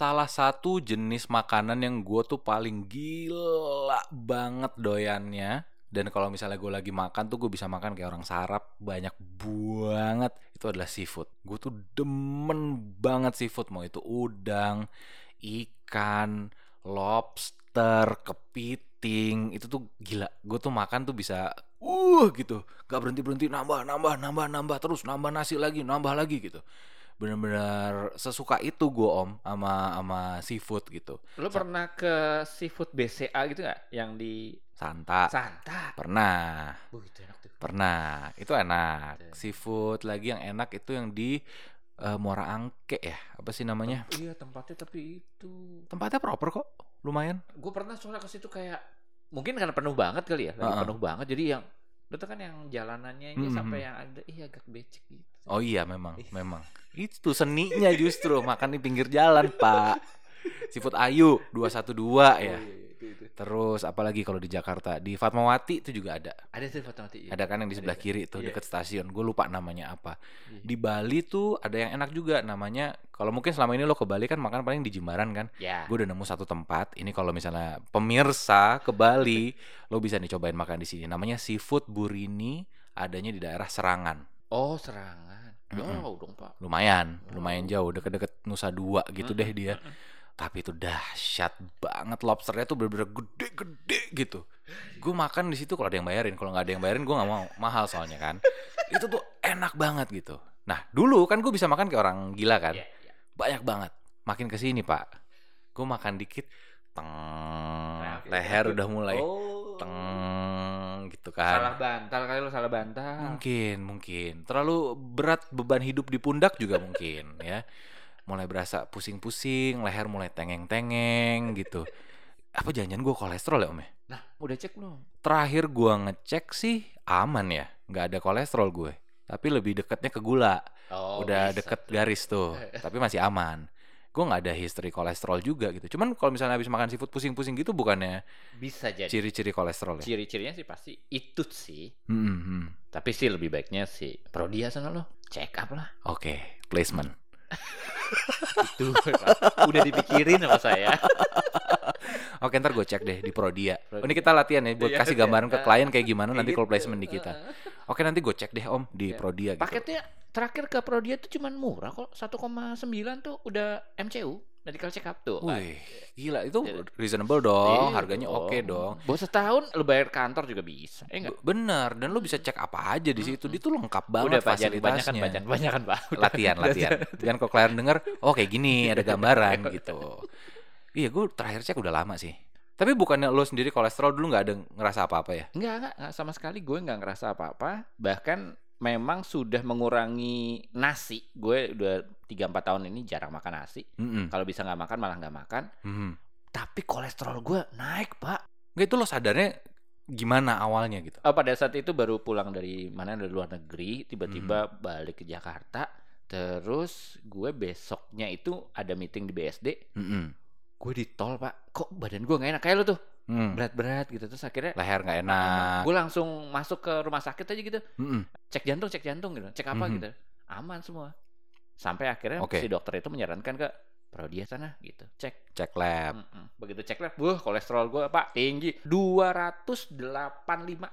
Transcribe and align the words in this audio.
salah 0.00 0.24
satu 0.24 0.80
jenis 0.80 1.28
makanan 1.28 1.84
yang 1.84 2.00
gue 2.00 2.24
tuh 2.24 2.40
paling 2.40 2.88
gila 2.88 4.00
banget 4.08 4.72
doyannya. 4.80 5.68
Dan 5.90 6.08
kalau 6.08 6.32
misalnya 6.32 6.56
gue 6.56 6.72
lagi 6.72 6.88
makan 6.94 7.28
tuh 7.28 7.36
gue 7.36 7.50
bisa 7.52 7.68
makan 7.68 7.92
kayak 7.92 8.08
orang 8.16 8.24
sarap 8.24 8.80
banyak 8.80 9.12
banget. 9.36 10.32
Itu 10.56 10.72
adalah 10.72 10.88
seafood. 10.88 11.28
Gue 11.44 11.58
tuh 11.60 11.74
demen 11.92 12.80
banget 12.96 13.36
seafood. 13.36 13.68
Mau 13.68 13.84
itu 13.84 14.00
udang, 14.00 14.88
ikan, 15.44 16.48
lobster, 16.86 18.24
kepiting. 18.24 19.52
Itu 19.52 19.68
tuh 19.68 19.92
gila. 20.00 20.30
Gue 20.40 20.56
tuh 20.62 20.72
makan 20.72 21.04
tuh 21.04 21.12
bisa 21.12 21.52
uh 21.82 22.24
gitu. 22.32 22.64
Gak 22.88 23.04
berhenti-berhenti 23.04 23.52
nambah, 23.52 23.84
nambah, 23.84 24.16
nambah, 24.16 24.46
nambah. 24.48 24.76
Terus 24.80 25.04
nambah 25.04 25.28
nasi 25.28 25.60
lagi, 25.60 25.84
nambah 25.84 26.16
lagi 26.16 26.40
gitu 26.40 26.64
bener-bener 27.20 28.16
sesuka 28.16 28.56
itu 28.64 28.88
gue 28.88 29.04
om 29.04 29.36
sama 29.44 29.92
sama 29.92 30.20
seafood 30.40 30.88
gitu. 30.88 31.20
Lo 31.36 31.52
pernah 31.52 31.92
ke 31.92 32.40
seafood 32.48 32.88
BCA 32.90 33.40
gitu 33.52 33.60
nggak? 33.60 33.80
Yang 33.92 34.10
di 34.16 34.34
Santa. 34.72 35.28
Santa. 35.28 35.92
Pernah. 35.92 36.72
Oh, 36.96 37.04
itu 37.04 37.20
enak 37.20 37.36
tuh. 37.36 37.52
Pernah. 37.60 38.32
Itu 38.32 38.56
enak. 38.56 39.36
Seafood 39.36 40.08
lagi 40.08 40.32
yang 40.32 40.40
enak 40.40 40.72
itu 40.72 40.96
yang 40.96 41.12
di 41.12 41.36
eh, 42.00 42.16
Muara 42.16 42.48
Angke 42.56 42.96
ya. 42.96 43.20
Apa 43.36 43.52
sih 43.52 43.68
namanya? 43.68 44.08
Iya 44.16 44.32
tempatnya 44.32 44.80
tapi 44.80 45.20
itu. 45.20 45.84
Tempatnya 45.84 46.16
proper 46.16 46.48
kok. 46.48 46.66
Lumayan. 47.04 47.44
Gue 47.52 47.68
pernah 47.68 47.92
soalnya 48.00 48.24
ke 48.24 48.32
situ 48.32 48.48
kayak 48.48 48.80
mungkin 49.28 49.60
karena 49.60 49.76
penuh 49.76 49.92
banget 49.92 50.24
kali 50.24 50.48
ya, 50.48 50.56
lagi 50.56 50.72
Heeh. 50.72 50.82
penuh 50.88 50.96
banget. 50.96 51.26
Jadi 51.36 51.44
yang 51.52 51.62
itu 52.10 52.24
kan 52.26 52.38
yang 52.40 52.56
jalanannya 52.66 53.38
ini 53.38 53.46
Mhm. 53.46 53.54
sampai 53.54 53.78
yang 53.84 53.94
ada 53.94 54.20
iya 54.26 54.48
agak 54.50 54.64
becek 54.66 55.04
gitu. 55.06 55.22
Oh 55.46 55.60
iya 55.62 55.84
memang, 55.84 56.16
memang. 56.34 56.64
Itu 56.92 57.30
seninya 57.32 57.90
justru 57.94 58.38
makan 58.42 58.74
di 58.74 58.78
pinggir 58.82 59.06
jalan, 59.06 59.50
Pak. 59.54 60.00
Seafood 60.72 60.96
Ayu 60.96 61.38
212 61.52 61.60
ya. 61.60 61.76
Oh, 61.76 62.36
iya, 62.40 62.58
iya, 62.58 62.88
itu, 62.96 63.04
itu. 63.12 63.24
Terus 63.34 63.82
apalagi 63.84 64.22
kalau 64.22 64.38
di 64.38 64.48
Jakarta, 64.48 64.96
di 65.02 65.14
Fatmawati 65.14 65.80
itu 65.82 65.90
juga 65.90 66.16
ada. 66.16 66.32
Ada 66.52 66.64
tuh 66.70 66.80
foto 66.84 67.00
mati. 67.04 67.28
Ada 67.28 67.44
kan 67.44 67.60
yang 67.64 67.70
di 67.70 67.76
sebelah 67.76 67.96
Ada, 67.96 68.02
kiri 68.02 68.22
tuh 68.26 68.40
Iya. 68.40 68.52
deket 68.52 68.64
stasiun. 68.64 69.06
Gue 69.10 69.24
lupa 69.24 69.46
namanya 69.46 69.92
apa. 69.92 70.16
Iya. 70.48 70.60
Di 70.64 70.74
Bali 70.78 71.20
tuh 71.24 71.58
ada 71.58 71.76
yang 71.76 71.90
enak 72.00 72.10
juga 72.12 72.40
namanya. 72.40 72.94
Kalau 73.10 73.30
mungkin 73.34 73.52
selama 73.52 73.76
ini 73.76 73.84
lo 73.84 73.92
ke 73.92 74.08
Bali 74.08 74.24
kan 74.24 74.40
makan 74.40 74.64
paling 74.64 74.80
di 74.80 74.90
Jimbaran 74.92 75.30
kan. 75.36 75.46
Ya. 75.60 75.84
Gue 75.90 76.00
udah 76.00 76.08
nemu 76.08 76.24
satu 76.24 76.48
tempat. 76.48 76.96
Ini 76.96 77.10
kalau 77.12 77.34
misalnya 77.36 77.82
pemirsa 77.92 78.80
ke 78.80 78.92
Bali, 78.94 79.52
lo 79.92 80.00
bisa 80.00 80.16
nih 80.16 80.30
cobain 80.32 80.56
makan 80.56 80.80
di 80.80 80.88
sini. 80.88 81.04
Namanya 81.04 81.36
Seafood 81.36 81.84
Burini. 81.86 82.64
Adanya 82.90 83.32
di 83.32 83.40
daerah 83.40 83.64
Serangan. 83.70 84.18
Oh 84.52 84.76
serangan. 84.76 85.39
Jauh 85.70 86.14
dong 86.16 86.32
pak. 86.34 86.58
Lumayan, 86.58 87.22
Oh. 87.30 87.38
lumayan 87.38 87.64
jauh. 87.64 87.90
Deket-deket 87.90 88.42
Nusa 88.44 88.68
Dua 88.68 89.06
gitu 89.08 89.30
deh 89.30 89.50
dia. 89.50 89.78
Tapi 90.34 90.60
itu 90.60 90.72
dahsyat 90.72 91.52
banget 91.78 92.18
lobsternya 92.20 92.64
tuh 92.64 92.74
bener-bener 92.74 93.06
gede-gede 93.06 94.00
gitu. 94.10 94.42
Gue 94.96 95.12
makan 95.12 95.50
di 95.50 95.58
situ 95.58 95.74
kalau 95.74 95.86
ada 95.86 95.94
yang 95.94 96.06
bayarin, 96.06 96.34
kalau 96.34 96.50
nggak 96.50 96.64
ada 96.64 96.72
yang 96.72 96.82
bayarin 96.82 97.02
gue 97.02 97.12
nggak 97.12 97.28
mau 97.28 97.44
mahal 97.56 97.84
soalnya 97.84 98.16
kan. 98.16 98.38
itu 98.90 99.06
tuh 99.06 99.22
enak 99.38 99.74
banget 99.74 100.10
gitu. 100.10 100.34
Nah 100.64 100.82
dulu 100.90 101.22
kan 101.24 101.38
gue 101.38 101.50
bisa 101.50 101.66
makan 101.66 101.86
kayak 101.86 102.00
orang 102.00 102.18
gila 102.34 102.58
kan, 102.58 102.74
Iya, 102.74 102.86
iya. 103.00 103.12
banyak 103.32 103.62
banget. 103.62 103.92
Makin 104.22 104.46
ke 104.46 104.56
sini 104.56 104.82
pak, 104.82 105.14
gue 105.70 105.84
makan 105.84 106.14
dikit, 106.16 106.50
teng, 106.90 107.06
Nah, 107.06 108.18
leher 108.26 108.64
udah 108.68 108.86
mulai 108.86 109.14
Oh. 109.16 109.78
teng 109.78 109.94
gitu 111.20 111.36
Salah 111.36 111.76
kan. 111.76 112.08
bantal 112.08 112.22
kali 112.24 112.38
lo 112.40 112.48
salah 112.48 112.72
bantal. 112.72 113.36
Mungkin, 113.36 113.76
mungkin. 113.84 114.32
Terlalu 114.48 114.96
berat 114.96 115.44
beban 115.52 115.84
hidup 115.84 116.08
di 116.08 116.16
pundak 116.16 116.56
juga 116.56 116.80
mungkin 116.80 117.36
ya. 117.44 117.60
Mulai 118.24 118.48
berasa 118.48 118.88
pusing-pusing, 118.88 119.84
leher 119.84 120.08
mulai 120.08 120.32
tengeng-tengeng 120.32 121.52
gitu. 121.52 121.84
Apa 122.56 122.72
jangan-jangan 122.72 123.04
gue 123.04 123.14
kolesterol 123.14 123.60
ya 123.60 123.68
om 123.68 123.80
ya? 123.84 123.88
Nah 124.16 124.22
udah 124.40 124.56
cek 124.56 124.72
belum? 124.74 124.96
Terakhir 125.20 125.64
gue 125.68 125.92
ngecek 126.08 126.44
sih 126.50 126.88
aman 127.04 127.46
ya, 127.52 127.66
nggak 127.86 128.04
ada 128.10 128.18
kolesterol 128.18 128.68
gue. 128.72 128.92
Tapi 129.28 129.46
lebih 129.46 129.78
deketnya 129.78 130.10
ke 130.10 130.18
gula, 130.18 130.58
Oh, 130.90 131.22
udah 131.22 131.54
bisa 131.54 131.56
deket 131.62 131.80
garis 131.86 132.26
tuh. 132.26 132.58
Tapi 132.84 132.96
masih 132.98 133.22
aman. 133.22 133.70
Gue 134.10 134.24
nggak 134.24 134.42
ada 134.42 134.52
history 134.52 134.90
kolesterol 134.90 135.38
juga 135.38 135.70
gitu. 135.70 135.86
Cuman 135.94 136.14
kalau 136.14 136.34
misalnya 136.34 136.58
habis 136.58 136.66
makan 136.66 136.90
seafood 136.90 137.08
pusing-pusing 137.08 137.54
gitu 137.54 137.70
bukannya 137.70 138.26
Bisa 138.58 138.90
jadi. 138.90 139.06
ciri-ciri 139.06 139.50
kolesterol 139.50 140.02
ya? 140.02 140.04
Ciri-cirinya 140.04 140.50
sih 140.50 140.66
pasti 140.66 140.98
itu 141.08 141.46
sih. 141.46 141.86
Hmm, 142.06 142.18
hmm, 142.20 142.40
hmm. 142.42 142.64
Tapi 142.90 143.10
sih 143.14 143.30
lebih 143.30 143.48
baiknya 143.48 143.86
sih 143.86 144.18
Prodia 144.26 144.66
sana 144.66 144.90
lo 144.90 145.22
check 145.24 145.54
up 145.56 145.70
lah. 145.70 145.86
Oke, 146.04 146.58
placement. 146.66 147.14
Itu 148.74 148.90
udah 149.62 149.80
dipikirin 149.82 150.42
sama 150.42 150.58
saya. 150.58 150.90
Oke 152.42 152.56
ntar 152.56 152.72
gue 152.72 152.82
cek 152.82 153.02
deh 153.04 153.18
di 153.20 153.30
Prodia. 153.30 153.76
Oh, 153.92 154.00
ini 154.00 154.10
Prodia. 154.10 154.16
kita 154.16 154.30
latihan 154.32 154.62
ya 154.64 154.72
buat 154.74 154.90
Iya, 154.90 154.98
kasih 154.98 155.14
iya. 155.14 155.20
gambaran 155.22 155.48
ke 155.52 155.58
klien 155.60 155.88
kayak 155.88 156.06
gimana 156.08 156.30
nanti 156.32 156.50
kalau 156.50 156.66
gitu. 156.66 156.72
placement 156.72 156.98
di 156.98 157.08
kita. 157.08 157.32
Oke 157.86 158.00
nanti 158.00 158.18
gue 158.18 158.34
cek 158.34 158.50
deh 158.50 158.66
om 158.66 158.88
di 158.90 159.12
Iya. 159.12 159.18
Prodia 159.20 159.52
gitu. 159.54 159.62
Paketnya 159.62 160.00
terakhir 160.30 160.70
ke 160.70 160.78
Prodia 160.82 161.18
tuh 161.18 161.30
cuman 161.38 161.54
murah 161.54 161.90
kok 161.90 162.14
1,9 162.14 162.80
tuh 163.26 163.36
udah 163.46 163.82
MCU 163.98 164.38
medical 164.60 164.92
check 164.92 165.08
up 165.08 165.24
tuh. 165.24 165.40
Wih 165.40 165.80
gila 166.12 166.44
itu 166.44 166.60
reasonable 167.00 167.40
dong, 167.40 167.90
Iya 167.90 167.96
harganya 167.96 168.28
oke 168.28 168.60
dong. 168.60 169.00
Buat 169.08 169.20
setahun 169.24 169.72
lo 169.72 169.82
bayar 169.88 170.12
kantor 170.12 170.44
juga 170.44 170.60
bisa. 170.60 171.08
Eh 171.08 171.24
enggak? 171.24 171.40
Bener 171.40 171.96
dan 171.96 172.08
lo 172.12 172.20
bisa 172.20 172.36
cek 172.36 172.60
apa 172.60 173.00
aja 173.00 173.10
di 173.10 173.22
situ. 173.24 173.48
Dia 173.48 173.60
tuh 173.60 173.72
lengkap 173.80 174.04
banget 174.12 174.28
Udah 174.28 174.40
Pak, 174.44 174.54
jangan 174.60 174.72
kebanyakan, 174.76 175.00
fasilitasnya. 175.00 175.22
banyakan, 175.24 175.44
banyakan 175.48 175.82
Pak. 175.88 176.00
Udah. 176.12 176.22
Latihan, 176.28 176.56
latihan. 176.64 176.90
Jangan 177.16 177.36
kalau 177.40 177.50
klien 177.50 177.72
denger, 177.72 177.96
oh 178.20 178.32
kayak 178.36 178.50
gini 178.52 178.74
ada 178.92 179.02
gambaran 179.02 179.58
gitu. 179.72 179.98
Iya 180.92 181.08
gue 181.08 181.24
terakhir 181.32 181.60
cek 181.64 181.78
udah 181.80 181.92
lama 182.04 182.14
sih. 182.20 182.34
Tapi 182.76 182.96
bukannya 182.96 183.28
lo 183.28 183.44
sendiri 183.44 183.68
kolesterol 183.68 184.16
dulu 184.16 184.32
nggak 184.32 184.44
ada 184.44 184.54
ngerasa 184.76 185.04
apa-apa 185.04 185.32
ya? 185.36 185.44
Enggak, 185.52 185.74
enggak, 185.80 185.94
enggak, 186.00 186.12
sama 186.16 186.32
sekali 186.32 186.60
gue 186.60 186.78
enggak 186.80 186.98
ngerasa 187.00 187.32
apa-apa. 187.32 187.92
Bahkan 187.96 188.38
memang 188.80 189.22
sudah 189.22 189.60
mengurangi 189.60 190.64
nasi. 190.76 191.20
Gue 191.30 191.72
udah 191.76 192.04
3-4 192.26 192.66
tahun 192.66 192.82
ini 192.88 193.00
jarang 193.04 193.32
makan 193.32 193.52
nasi. 193.60 193.84
Mm-mm. 194.00 194.32
Kalau 194.32 194.44
bisa 194.48 194.64
nggak 194.64 194.80
makan 194.88 194.98
malah 194.98 195.16
nggak 195.20 195.36
makan. 195.36 195.62
Mhm. 195.84 196.10
Tapi 196.50 196.80
kolesterol 196.82 197.38
gue 197.44 197.60
naik 197.76 198.18
pak. 198.18 198.48
Nggak 198.74 198.86
itu 198.88 198.96
lo 198.96 199.06
sadarnya 199.06 199.48
gimana 200.10 200.58
awalnya 200.58 200.98
gitu? 201.04 201.22
Oh, 201.22 201.36
pada 201.36 201.54
saat 201.54 201.76
itu 201.78 201.94
baru 201.94 202.18
pulang 202.18 202.50
dari 202.50 202.90
mana 202.90 203.14
dari 203.14 203.30
luar 203.30 203.52
negeri. 203.52 204.08
Tiba-tiba 204.08 204.66
balik 204.80 205.22
ke 205.22 205.24
Jakarta. 205.28 205.86
Terus 206.30 207.18
gue 207.26 207.50
besoknya 207.52 208.26
itu 208.30 208.54
ada 208.74 208.96
meeting 208.96 209.28
di 209.28 209.34
BSD. 209.36 209.68
Mm-mm. 209.98 210.24
Gue 210.80 210.92
di 210.96 211.04
tol 211.12 211.36
pak. 211.36 211.68
Kok 211.70 211.92
badan 211.94 212.24
gue 212.24 212.36
nggak 212.40 212.50
enak 212.56 212.62
kayak 212.64 212.76
lu 212.80 212.84
tuh. 212.88 212.98
Hmm. 213.24 213.54
Berat-berat 213.54 214.08
gitu. 214.08 214.24
Terus 214.26 214.40
akhirnya 214.40 214.72
Leher 214.74 215.00
nggak 215.00 215.18
enak. 215.20 215.80
gue 215.82 215.94
langsung 215.94 216.26
masuk 216.48 216.78
ke 216.80 216.92
rumah 217.00 217.18
sakit 217.18 217.44
aja 217.46 217.60
gitu. 217.60 217.78
Mm-mm. 217.96 218.20
cek 218.48 218.62
jantung 218.64 218.86
cek 218.86 219.00
jantung 219.00 219.32
gitu 219.32 219.48
cek 219.52 219.66
apa 219.66 219.84
Mhm. 219.84 219.92
gitu 219.96 220.08
aman 220.50 220.80
semua 220.80 221.08
sampai 221.72 222.06
akhirnya 222.06 222.40
Oke. 222.40 222.58
si 222.58 222.66
dokter 222.66 222.96
itu 222.96 223.06
menyarankan 223.06 223.54
ke 223.56 223.68
Prodia 224.10 224.42
sana 224.42 224.74
gitu 224.80 225.06
cek 225.14 225.54
Cek 225.54 225.70
lab. 225.72 226.18
Mm-mm. 226.18 226.44
begitu 226.58 226.80
cek 226.82 226.98
lab 226.98 227.12
wah 227.16 227.36
kolesterol 227.36 227.84
gue 227.88 228.02
pak 228.08 228.32
tinggi 228.32 228.74
285 228.82 230.88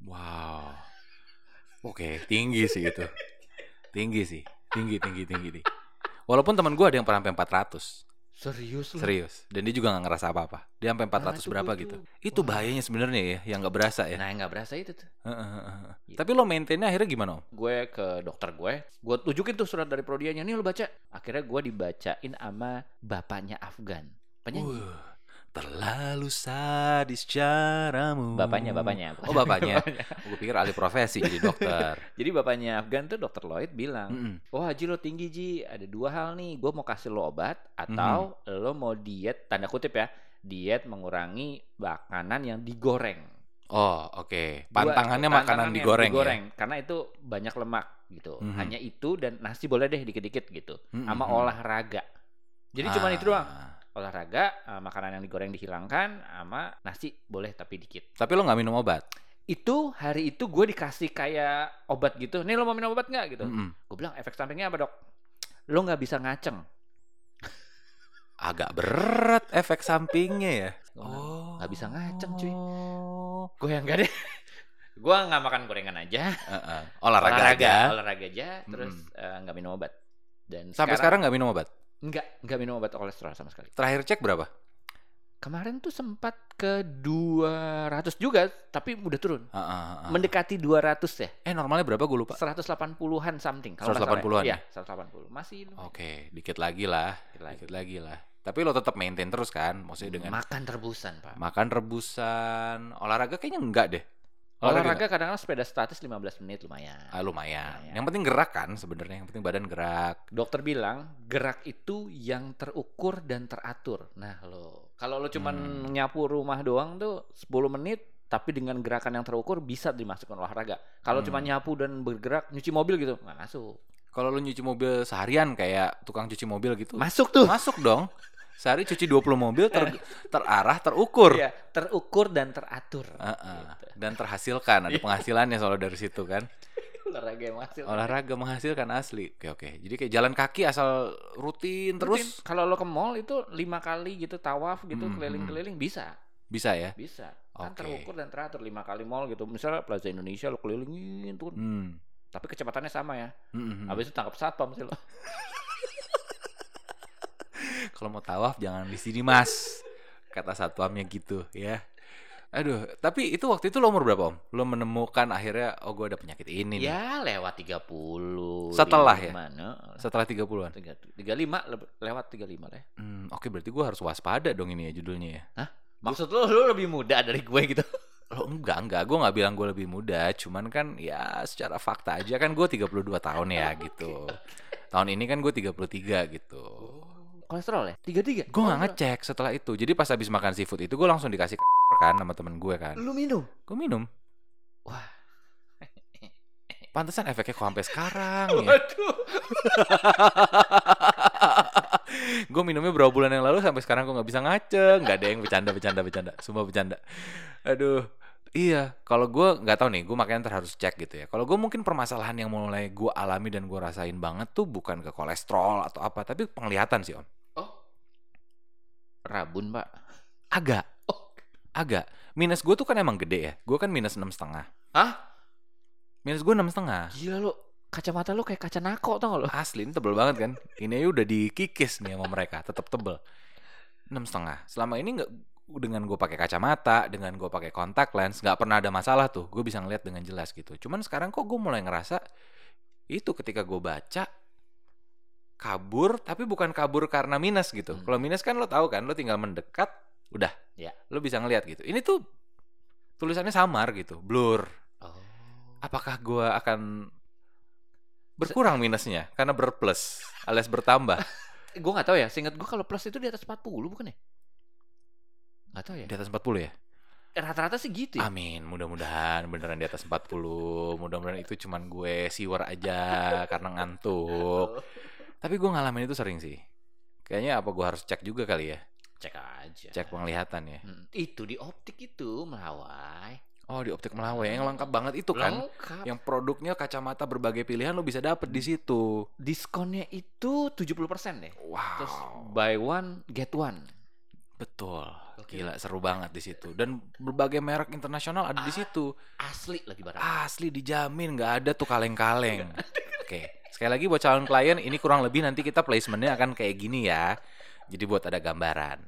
Wow. 0.00 0.72
Oke, 1.82 2.16
tinggi 2.24 2.64
sih 2.64 2.82
itu. 2.82 3.04
Tinggi 3.90 4.22
sih. 4.22 4.40
Tinggi, 4.66 4.96
tinggi, 4.96 5.22
tinggi. 5.24 5.48
tinggi. 5.50 5.60
Walaupun 6.24 6.54
teman 6.54 6.72
gue 6.72 6.86
ada 6.86 6.94
yang 6.94 7.02
pernah 7.02 7.18
sampai 7.18 7.34
400. 7.34 8.06
Serius 8.40 8.96
lu 8.96 9.04
Serius. 9.04 9.44
Dan 9.52 9.68
dia 9.68 9.74
juga 9.76 9.92
nggak 9.92 10.04
ngerasa 10.08 10.26
apa-apa. 10.32 10.64
Dia 10.80 10.96
sampai 10.96 11.06
400 11.12 11.20
Nah, 11.20 11.36
itu 11.36 11.48
berapa 11.52 11.72
gua 11.76 11.82
gitu. 11.84 11.96
Itu 12.24 12.40
Wah. 12.40 12.46
bahayanya 12.56 12.80
sebenarnya 12.80 13.20
ya, 13.20 13.38
yang 13.52 13.60
nggak 13.60 13.74
berasa 13.76 14.08
ya. 14.08 14.16
nah 14.16 14.32
nggak 14.32 14.48
berasa 14.48 14.74
itu 14.80 14.96
tuh. 14.96 15.08
Gitu. 16.08 16.16
Tapi 16.16 16.30
lo 16.32 16.48
maintainnya 16.48 16.88
akhirnya 16.88 17.08
gimana 17.08 17.30
om? 17.38 17.42
gue 17.52 17.76
ke 17.92 18.24
dokter 18.24 18.56
gue 18.56 18.74
gue 18.88 19.16
tunjukin 19.20 19.54
tuh 19.54 19.68
surat 19.68 19.84
dari 19.84 20.00
Prodianya 20.00 20.40
nih 20.40 20.56
lu 20.56 20.64
baca 20.64 20.88
akhirnya 21.12 21.44
gue 21.44 21.60
dibacain 21.68 22.32
sama 22.32 22.80
bapaknya 23.04 23.60
Afgan 23.60 24.08
penyanyi 24.40 24.80
Uh, 24.80 25.09
terlalu 25.50 26.28
sadis 26.28 27.26
caramu. 27.26 28.34
bapaknya 28.34 28.70
bapaknya 28.70 29.18
Oh 29.26 29.34
bapaknya. 29.34 29.82
gue 29.82 30.38
pikir 30.38 30.54
alih 30.54 30.70
profesi 30.70 31.18
jadi 31.18 31.38
dokter. 31.40 31.98
jadi 32.18 32.30
bapaknya 32.32 32.78
Afgan 32.78 33.06
tuh 33.06 33.18
dokter 33.18 33.42
Lloyd 33.42 33.70
bilang 33.70 34.08
Mm-mm. 34.08 34.34
Oh 34.50 34.62
Haji 34.62 34.84
lo 34.86 34.96
tinggi 34.96 35.26
Ji 35.26 35.50
Ada 35.60 35.84
dua 35.84 36.08
hal 36.08 36.28
nih 36.34 36.54
Gue 36.56 36.70
mau 36.70 36.82
kasih 36.82 37.10
lo 37.10 37.26
obat 37.26 37.58
Atau 37.74 38.38
Mhm. 38.40 38.56
lo 38.56 38.72
mau 38.72 38.94
diet 38.94 39.46
Tanda 39.46 39.66
kutip 39.66 39.90
ya 39.92 40.06
Diet 40.40 40.86
mengurangi 40.86 41.58
makanan 41.76 42.40
yang 42.42 42.58
digoreng 42.60 43.18
Oh 43.68 44.02
oke. 44.16 44.66
Dua- 44.66 44.72
Pantangannya 44.72 45.28
makanan 45.28 45.70
pantangannya 45.70 45.76
digoreng, 46.10 46.42
ya. 46.44 46.54
Karena 46.54 46.74
itu 46.76 46.96
banyak 47.16 47.54
lemak 47.56 47.86
gitu 48.08 48.34
Mhm. 48.36 48.54
Hanya 48.54 48.78
itu 48.78 49.14
dan 49.14 49.38
nasi 49.38 49.66
boleh 49.66 49.86
deh 49.86 49.98
dikit-dikit 50.00 50.46
gitu 50.48 50.78
Mhm. 50.90 51.06
Sama 51.06 51.24
olahraga 51.26 52.02
Jadi 52.70 52.86
cuma 52.92 53.10
itu 53.10 53.26
doang 53.26 53.42
Ah. 53.42 53.79
Olahraga 53.96 54.44
eh, 54.66 54.80
Makanan 54.80 55.18
yang 55.18 55.22
digoreng 55.24 55.50
dihilangkan 55.54 56.22
Sama 56.22 56.70
nasi 56.84 57.10
boleh 57.26 57.54
tapi 57.54 57.80
dikit 57.80 58.14
Tapi 58.14 58.32
lo 58.36 58.46
nggak 58.46 58.58
minum 58.58 58.78
obat? 58.78 59.06
Itu 59.48 59.90
hari 59.96 60.34
itu 60.36 60.46
gue 60.46 60.70
dikasih 60.70 61.10
kayak 61.10 61.90
obat 61.90 62.14
gitu 62.18 62.46
Nih 62.46 62.54
lo 62.54 62.66
mau 62.66 62.76
minum 62.76 62.94
obat 62.94 63.10
nggak 63.10 63.38
gitu 63.38 63.44
Mm-mm. 63.46 63.68
Gue 63.90 63.96
bilang 63.98 64.14
efek 64.14 64.36
sampingnya 64.38 64.70
apa 64.70 64.86
dok? 64.86 64.92
Lo 65.70 65.82
nggak 65.82 66.00
bisa 66.00 66.18
ngaceng 66.18 66.60
agak 68.40 68.72
berat 68.72 69.44
efek 69.52 69.84
sampingnya 69.84 70.50
ya. 70.50 70.70
Oh. 70.96 71.60
nggak 71.60 71.70
bisa 71.70 71.86
ngaceng, 71.92 72.32
cuy. 72.40 72.52
Gue 73.60 73.68
yang 73.68 73.84
enggak 73.84 74.08
deh. 74.08 74.12
gue 75.04 75.16
nggak 75.28 75.42
makan 75.44 75.62
gorengan 75.68 75.96
aja. 76.00 76.32
Heeh. 76.32 76.82
Olahraga, 77.04 77.52
aja. 77.52 77.92
olahraga 77.92 78.24
aja, 78.24 78.64
terus 78.64 78.96
eh, 79.12 79.36
nggak 79.44 79.56
minum 79.56 79.76
obat. 79.76 79.92
Dan 80.48 80.72
Sampai 80.72 80.96
sekarang 80.96 81.20
nggak 81.20 81.34
minum 81.36 81.52
obat. 81.52 81.68
Nggak 82.00 82.44
nggak 82.44 82.58
minum 82.60 82.80
obat 82.80 82.92
kolesterol 82.92 83.36
sama 83.36 83.52
sekali. 83.52 83.68
Terakhir 83.72 84.00
cek 84.08 84.20
berapa? 84.24 84.48
Kemarin 85.40 85.80
tuh 85.80 85.88
sempat 85.88 86.36
ke 86.52 86.84
200 86.84 88.12
juga, 88.20 88.44
tapi 88.68 88.92
udah 88.92 89.16
turun. 89.16 89.48
Heeh, 89.48 89.64
heeh. 89.64 90.10
Mendekati 90.12 90.60
200 90.60 91.00
ya. 91.16 91.28
Eh 91.48 91.56
normalnya 91.56 91.80
berapa 91.88 92.04
gue 92.04 92.18
lupa. 92.20 92.36
180-an 92.36 93.40
something. 93.40 93.72
kalau 93.72 93.96
nggak 93.96 94.04
salah 94.04 94.20
180-an 94.20 94.44
ya. 94.44 94.48
ya? 94.52 94.58
Iya, 94.60 94.84
180. 94.84 95.32
Masih. 95.32 95.58
Oke, 95.80 96.28
dikit 96.36 96.60
lagi 96.60 96.84
lah. 96.84 97.16
Dikit 97.32 97.40
lagi. 97.40 97.56
Dikit 97.56 97.72
lagi 97.72 97.96
lah. 98.04 98.18
Tapi 98.40 98.58
lo 98.64 98.72
tetap 98.76 99.00
maintain 99.00 99.32
terus 99.32 99.48
kan? 99.48 99.80
Maksudnya 99.80 100.12
dengan 100.20 100.32
Makan 100.36 100.60
terebusan, 100.64 101.12
Pak. 101.24 101.34
makan 101.40 101.66
rebusan, 101.72 102.78
olahraga 103.00 103.36
kayaknya 103.40 103.60
enggak 103.64 103.86
deh. 103.96 104.04
Olahraga 104.60 105.08
kadang-kadang 105.08 105.40
sepeda 105.40 105.64
statis 105.64 105.96
15 105.98 106.44
menit 106.44 106.60
lumayan. 106.62 107.00
Ah, 107.08 107.24
lumayan. 107.24 107.80
Lumayan. 107.80 107.96
Yang 107.96 108.04
penting 108.04 108.24
gerak 108.28 108.50
kan 108.52 108.70
sebenarnya. 108.76 109.16
Yang 109.18 109.28
penting 109.32 109.40
badan 109.42 109.64
gerak. 109.64 110.16
Dokter 110.28 110.60
bilang 110.60 110.96
gerak 111.24 111.64
itu 111.64 112.12
yang 112.12 112.52
terukur 112.52 113.24
dan 113.24 113.48
teratur. 113.48 114.12
Nah, 114.14 114.36
lo 114.44 114.92
kalau 114.94 115.16
lo 115.16 115.32
cuman 115.32 115.56
Hmm. 115.56 115.88
nyapu 115.88 116.28
rumah 116.28 116.60
doang 116.60 117.00
tuh 117.00 117.24
10 117.32 117.72
menit 117.72 118.04
tapi 118.28 118.52
dengan 118.52 118.76
gerakan 118.78 119.16
yang 119.16 119.24
terukur 119.24 119.58
bisa 119.58 119.90
dimasukkan 119.90 120.36
olahraga. 120.36 120.76
Kalau 121.00 121.18
Hmm. 121.18 121.26
cuma 121.26 121.40
nyapu 121.40 121.72
dan 121.74 122.04
bergerak 122.04 122.52
nyuci 122.52 122.68
mobil 122.68 123.00
gitu 123.00 123.16
nggak 123.16 123.38
masuk. 123.40 123.80
Kalau 124.10 124.28
lo 124.28 124.38
nyuci 124.38 124.60
mobil 124.60 125.08
seharian 125.08 125.56
kayak 125.56 126.04
tukang 126.04 126.26
cuci 126.26 126.44
mobil 126.44 126.76
gitu, 126.76 126.98
Masuk 126.98 127.32
tuh. 127.32 127.46
masuk 127.46 127.80
dong. 127.80 128.10
Sehari 128.60 128.84
cuci 128.84 129.08
20 129.08 129.24
mobil 129.34 129.66
ter- 129.66 129.96
terarah, 130.28 130.76
terukur. 130.78 131.32
Iya, 131.32 131.48
terukur 131.72 132.28
dan 132.28 132.52
teratur. 132.52 133.08
Heeh. 133.08 133.64
Gitu. 133.64 133.96
Dan 133.96 134.12
terhasilkan, 134.12 134.84
ada 134.84 134.98
penghasilannya 134.98 135.56
soalnya 135.56 135.80
dari 135.82 135.96
situ 135.96 136.22
kan. 136.22 136.44
Olahraga 137.08 137.40
yang 137.42 137.56
hasil. 137.58 137.82
Olahraga 137.82 138.34
menghasilkan 138.34 138.88
asli. 138.92 139.32
Oke 139.32 139.48
oke. 139.48 139.68
Jadi 139.80 139.94
kayak 139.96 140.12
jalan 140.12 140.32
kaki 140.32 140.62
asal 140.62 141.08
rutin 141.34 141.96
terus 141.96 142.20
Rutin. 142.20 142.44
kalau 142.44 142.62
lo 142.62 142.76
ke 142.76 142.84
mall 142.84 143.16
itu 143.16 143.32
lima 143.50 143.80
kali 143.80 144.20
gitu 144.20 144.36
tawaf 144.36 144.84
gitu 144.84 145.02
Hmm, 145.02 145.16
keliling-keliling 145.16 145.74
bisa 145.74 146.20
bisa 146.44 146.74
ya. 146.74 146.90
bisa 146.92 147.30
kan 147.50 147.70
Oke. 147.70 147.80
terukur 147.80 148.12
dan 148.12 148.26
teratur 148.26 148.58
lima 148.58 148.82
kali 148.82 149.02
mall 149.02 149.24
gitu 149.24 149.42
misalnya 149.44 149.80
Plaza 149.80 150.06
Indonesia 150.06 150.48
lo 150.48 150.56
kelilingin 150.56 151.34
tuh 151.34 151.50
Hmm. 151.50 151.94
tapi 152.26 152.46
kecepatannya 152.46 152.88
sama 152.88 153.14
ya 153.16 153.28
Hmm, 153.50 153.70
hmm. 153.70 153.86
habis 153.86 154.06
itu 154.06 154.12
tangkap 154.12 154.34
satpam 154.34 154.70
sih 154.72 154.82
lo 154.82 154.90
Kalau 158.00 158.08
mau 158.08 158.24
tawaf 158.24 158.56
jangan 158.56 158.88
di 158.88 158.96
sini 158.96 159.20
mas, 159.20 159.84
kata 160.32 160.56
satpamnya 160.56 161.04
gitu 161.04 161.44
ya. 161.52 161.84
Aduh, 162.50 162.82
tapi 162.98 163.30
itu 163.30 163.44
waktu 163.46 163.68
itu 163.70 163.78
lo 163.78 163.92
umur 163.92 164.02
berapa 164.02 164.32
om? 164.32 164.36
Lo 164.50 164.64
menemukan 164.66 165.28
akhirnya, 165.30 165.76
oh 165.86 165.92
gue 165.92 166.10
ada 166.10 166.18
penyakit 166.18 166.48
ini 166.48 166.80
nih. 166.80 166.88
ya 166.88 167.20
lewat 167.22 167.60
30 167.62 168.74
Setelah 168.74 169.14
ya? 169.14 169.30
mana 169.30 169.68
Setelah 169.94 170.24
30-an. 170.26 170.72
tiga 170.72 170.96
tiga 171.14 171.34
lima 171.36 171.60
lewat 172.00 172.24
tiga 172.32 172.48
lima 172.48 172.66
lah 172.66 172.80
ya. 172.80 172.84
Hmm, 172.98 173.28
Oke 173.30 173.52
berarti 173.52 173.68
gue 173.68 173.84
harus 173.84 174.00
waspada 174.00 174.50
dong 174.50 174.72
ini 174.72 174.88
ya 174.88 174.92
judulnya 174.96 175.28
ya. 175.30 175.68
maksud 176.00 176.32
lo 176.32 176.48
lo 176.48 176.72
lebih 176.72 176.88
muda 176.88 177.20
dari 177.20 177.44
gue 177.44 177.60
gitu 177.76 177.84
Lo 178.32 178.48
enggak, 178.56 178.78
enggak. 178.82 179.02
Gue 179.04 179.16
nggak 179.20 179.34
bilang 179.36 179.52
gue 179.54 179.66
lebih 179.70 179.86
muda. 179.86 180.32
Cuman 180.32 180.72
kan 180.72 180.96
ya 180.96 181.44
secara 181.44 181.76
fakta 181.76 182.18
aja 182.18 182.34
kan 182.34 182.56
gue 182.56 182.66
32 182.66 182.88
tahun 183.20 183.48
ya 183.52 183.68
gitu. 183.84 184.26
Tahun 184.90 185.06
ini 185.06 185.22
kan 185.28 185.38
gue 185.38 185.52
33 185.54 185.70
gitu. 186.34 186.79
Kolesterol 187.50 187.90
ya 187.90 187.94
tiga 187.98 188.22
tiga 188.22 188.46
Gue 188.46 188.62
nggak 188.62 188.80
ngecek 188.86 189.18
setelah 189.26 189.50
itu. 189.50 189.74
Jadi 189.74 189.92
pas 189.92 190.06
habis 190.06 190.30
makan 190.30 190.54
seafood 190.54 190.86
itu 190.86 190.94
gue 190.94 191.04
langsung 191.04 191.28
dikasih 191.28 191.58
kan 191.98 192.14
sama 192.14 192.32
temen 192.32 192.56
gue 192.56 192.78
kan. 192.78 192.94
lu 192.94 193.10
minum 193.10 193.42
Gue 193.66 193.74
minum. 193.74 194.06
wah 194.86 195.02
Pantesan 196.90 197.26
efeknya 197.26 197.54
kok 197.54 197.66
sampai 197.66 197.84
sekarang 197.86 198.46
ya. 198.50 198.62
waduh 198.66 199.14
gue 202.50 202.62
minumnya 202.66 202.90
berapa 202.90 203.14
bulan 203.14 203.30
yang 203.30 203.46
lalu 203.46 203.62
sampai 203.62 203.78
sekarang 203.78 204.02
gue 204.06 204.14
nggak 204.18 204.28
bisa 204.28 204.42
ngaceng. 204.42 204.98
Nggak 205.06 205.16
ada 205.22 205.26
yang 205.26 205.38
bercanda, 205.38 205.70
bercanda, 205.70 206.00
bercanda. 206.02 206.32
Semua 206.42 206.66
bercanda. 206.66 206.98
Aduh. 207.62 208.10
Iya, 208.50 208.98
kalau 209.06 209.30
gue 209.30 209.62
nggak 209.62 209.78
tahu 209.78 209.94
nih, 209.94 210.02
gue 210.02 210.16
makanya 210.18 210.50
ntar 210.50 210.58
harus 210.58 210.74
cek 210.74 210.98
gitu 210.98 211.22
ya. 211.22 211.26
Kalau 211.30 211.46
gue 211.46 211.54
mungkin 211.54 211.86
permasalahan 211.86 212.34
yang 212.34 212.50
mulai 212.50 212.90
gue 212.90 213.06
alami 213.14 213.46
dan 213.46 213.70
gue 213.70 213.78
rasain 213.78 214.18
banget 214.18 214.50
tuh 214.50 214.66
bukan 214.66 215.06
ke 215.06 215.14
kolesterol 215.14 215.86
atau 215.86 216.02
apa, 216.02 216.26
tapi 216.26 216.50
penglihatan 216.50 217.06
sih 217.06 217.14
om. 217.14 217.22
Rabun 219.30 219.70
pak 219.70 219.86
Agak, 220.50 220.82
oh 221.06 221.30
agak. 221.70 222.10
Minus 222.34 222.66
gue 222.66 222.74
tuh 222.74 222.82
kan 222.82 222.98
emang 222.98 223.14
gede 223.14 223.38
ya. 223.38 223.52
Gue 223.62 223.78
kan 223.78 223.86
minus 223.86 224.18
enam 224.18 224.34
setengah. 224.34 224.66
Hah? 224.90 225.14
Minus 226.26 226.42
gue 226.42 226.54
enam 226.58 226.66
setengah. 226.66 227.14
gila 227.14 227.38
lo 227.38 227.52
kacamata 227.86 228.34
lo 228.34 228.42
kayak 228.42 228.58
kaca 228.58 228.78
nako 228.82 229.18
tau 229.18 229.34
gak 229.34 229.40
lo 229.42 229.46
Asli 229.50 229.86
ini 229.86 229.94
tebel 229.94 230.14
banget 230.18 230.36
kan. 230.42 230.52
Ini 230.82 230.90
aja 230.90 231.06
udah 231.06 231.24
dikikis 231.26 232.02
nih 232.02 232.18
sama 232.18 232.26
mereka, 232.26 232.66
tetap 232.66 232.90
tebel. 232.90 233.22
Enam 234.10 234.26
setengah. 234.26 234.66
Selama 234.66 234.98
ini 234.98 235.22
nggak 235.22 235.30
dengan 235.70 236.02
gue 236.02 236.18
pakai 236.18 236.34
kacamata, 236.34 237.06
dengan 237.06 237.30
gue 237.38 237.46
pakai 237.46 237.70
kontak 237.70 238.10
lens, 238.18 238.42
nggak 238.42 238.58
pernah 238.58 238.82
ada 238.82 238.90
masalah 238.90 239.30
tuh. 239.30 239.46
Gue 239.46 239.62
bisa 239.62 239.78
ngeliat 239.78 240.02
dengan 240.02 240.26
jelas 240.26 240.50
gitu. 240.50 240.74
Cuman 240.74 241.06
sekarang 241.06 241.30
kok 241.30 241.46
gue 241.46 241.58
mulai 241.62 241.78
ngerasa 241.78 242.18
itu 243.06 243.30
ketika 243.38 243.62
gue 243.62 243.78
baca 243.78 244.26
kabur, 245.60 246.16
tapi 246.16 246.48
bukan 246.48 246.72
kabur 246.72 247.04
karena 247.06 247.36
minus 247.36 247.68
gitu. 247.70 247.92
Hmm. 247.92 248.02
Kalau 248.08 248.16
minus 248.16 248.40
kan 248.40 248.56
lo 248.56 248.64
tahu 248.64 248.88
kan, 248.88 249.04
lo 249.04 249.12
tinggal 249.12 249.36
mendekat, 249.36 249.92
udah, 250.32 250.48
Ya. 250.72 250.96
lo 251.12 251.20
bisa 251.20 251.36
ngeliat 251.36 251.68
gitu. 251.68 251.84
Ini 251.84 252.00
tuh 252.00 252.24
tulisannya 253.20 253.52
samar 253.52 253.92
gitu, 253.92 254.24
blur. 254.24 254.64
oh 255.04 255.20
Apakah 255.84 256.16
gue 256.16 256.46
akan 256.48 256.80
berkurang 258.40 258.80
minusnya 258.80 259.28
karena 259.36 259.52
berplus 259.52 260.24
alias 260.48 260.64
bertambah 260.64 261.20
gue 261.76 261.92
nggak 261.92 262.08
tahu 262.08 262.16
ya 262.16 262.32
seingat 262.32 262.56
gue 262.56 262.64
kalau 262.64 262.88
plus 262.88 263.04
itu 263.04 263.20
di 263.20 263.28
atas 263.28 263.44
40 263.44 263.60
bukan 263.92 264.08
ya 264.08 264.16
nggak 265.76 265.84
tahu 265.84 265.96
ya 266.00 266.06
di 266.08 266.14
atas 266.16 266.32
40 266.32 266.64
ya? 266.64 266.72
rata-rata 267.36 267.76
sih 267.76 267.92
gitu 267.92 268.16
ya 268.18 268.26
Amin, 268.26 268.64
mudah-mudahan 268.64 269.44
beneran 269.46 269.78
di 269.78 269.86
atas 269.86 270.02
40. 270.02 270.98
Mudah-mudahan 270.98 271.38
itu 271.38 271.54
cuman 271.54 271.86
gue 271.86 272.26
siwer 272.26 272.64
aja 272.66 272.98
karena 273.52 273.68
ngantuk. 273.78 274.82
Tapi 275.40 275.54
gue 275.56 275.66
ngalamin 275.66 276.04
itu 276.04 276.12
sering 276.12 276.36
sih. 276.36 276.60
Kayaknya 277.24 277.58
apa 277.58 277.68
gue 277.70 277.84
harus 277.84 278.02
cek 278.02 278.20
juga 278.20 278.44
kali 278.44 278.70
ya? 278.70 278.80
cek 279.16 279.36
aja 279.36 279.88
Cek 279.92 280.08
penglihatan 280.08 280.64
ya. 280.64 280.80
Hmm, 280.80 281.04
itu 281.10 281.44
di 281.44 281.52
optik 281.54 281.96
itu 281.98 282.44
melawai 282.44 283.36
Oh, 283.68 283.80
di 283.80 283.94
optik 283.94 284.10
Melawai 284.10 284.50
yang 284.50 284.66
lengkap 284.66 284.88
banget 284.88 285.14
itu 285.14 285.30
kan. 285.30 285.62
Lengkap. 285.62 286.02
Yang 286.02 286.18
produknya 286.20 286.72
kacamata 286.74 287.22
berbagai 287.22 287.62
pilihan 287.62 287.92
lo 287.92 288.02
bisa 288.02 288.18
dapet 288.18 288.48
di 288.48 288.58
situ. 288.58 289.28
diskonnya 289.36 290.08
itu 290.10 290.72
70% 290.72 290.96
deh 291.38 291.52
terus 291.52 292.10
Wow. 292.10 292.50
buy 292.50 292.74
one 292.74 293.22
get 293.28 293.52
one 293.52 293.86
Betul. 294.56 295.06
Oke. 295.38 295.56
Gila 295.56 295.76
seru 295.76 296.00
banget 296.00 296.32
di 296.32 296.42
situ. 296.42 296.72
Dan 296.72 297.00
berbagai 297.14 297.60
merek 297.60 297.88
internasional 297.90 298.44
ada 298.46 298.60
di 298.60 298.68
Ah. 298.68 298.76
situ. 298.76 299.12
asli 299.38 299.80
lagi 299.84 300.00
barang 300.00 300.20
Asli 300.20 300.68
dijamin 300.68 301.32
nggak 301.32 301.52
ada 301.60 301.70
tuh 301.72 301.86
kaleng-kaleng. 301.86 302.68
Oke, 303.22 303.59
sekali 303.70 303.90
lagi 303.90 304.04
buat 304.06 304.22
calon 304.22 304.46
klien 304.46 304.78
ini 304.78 304.96
kurang 305.00 305.24
lebih 305.24 305.46
nanti 305.46 305.64
kita 305.64 305.80
placementnya 305.86 306.36
akan 306.36 306.52
kayak 306.52 306.74
gini 306.76 307.08
ya. 307.08 307.34
Jadi 307.90 308.04
buat 308.06 308.22
ada 308.26 308.38
gambaran. 308.38 309.02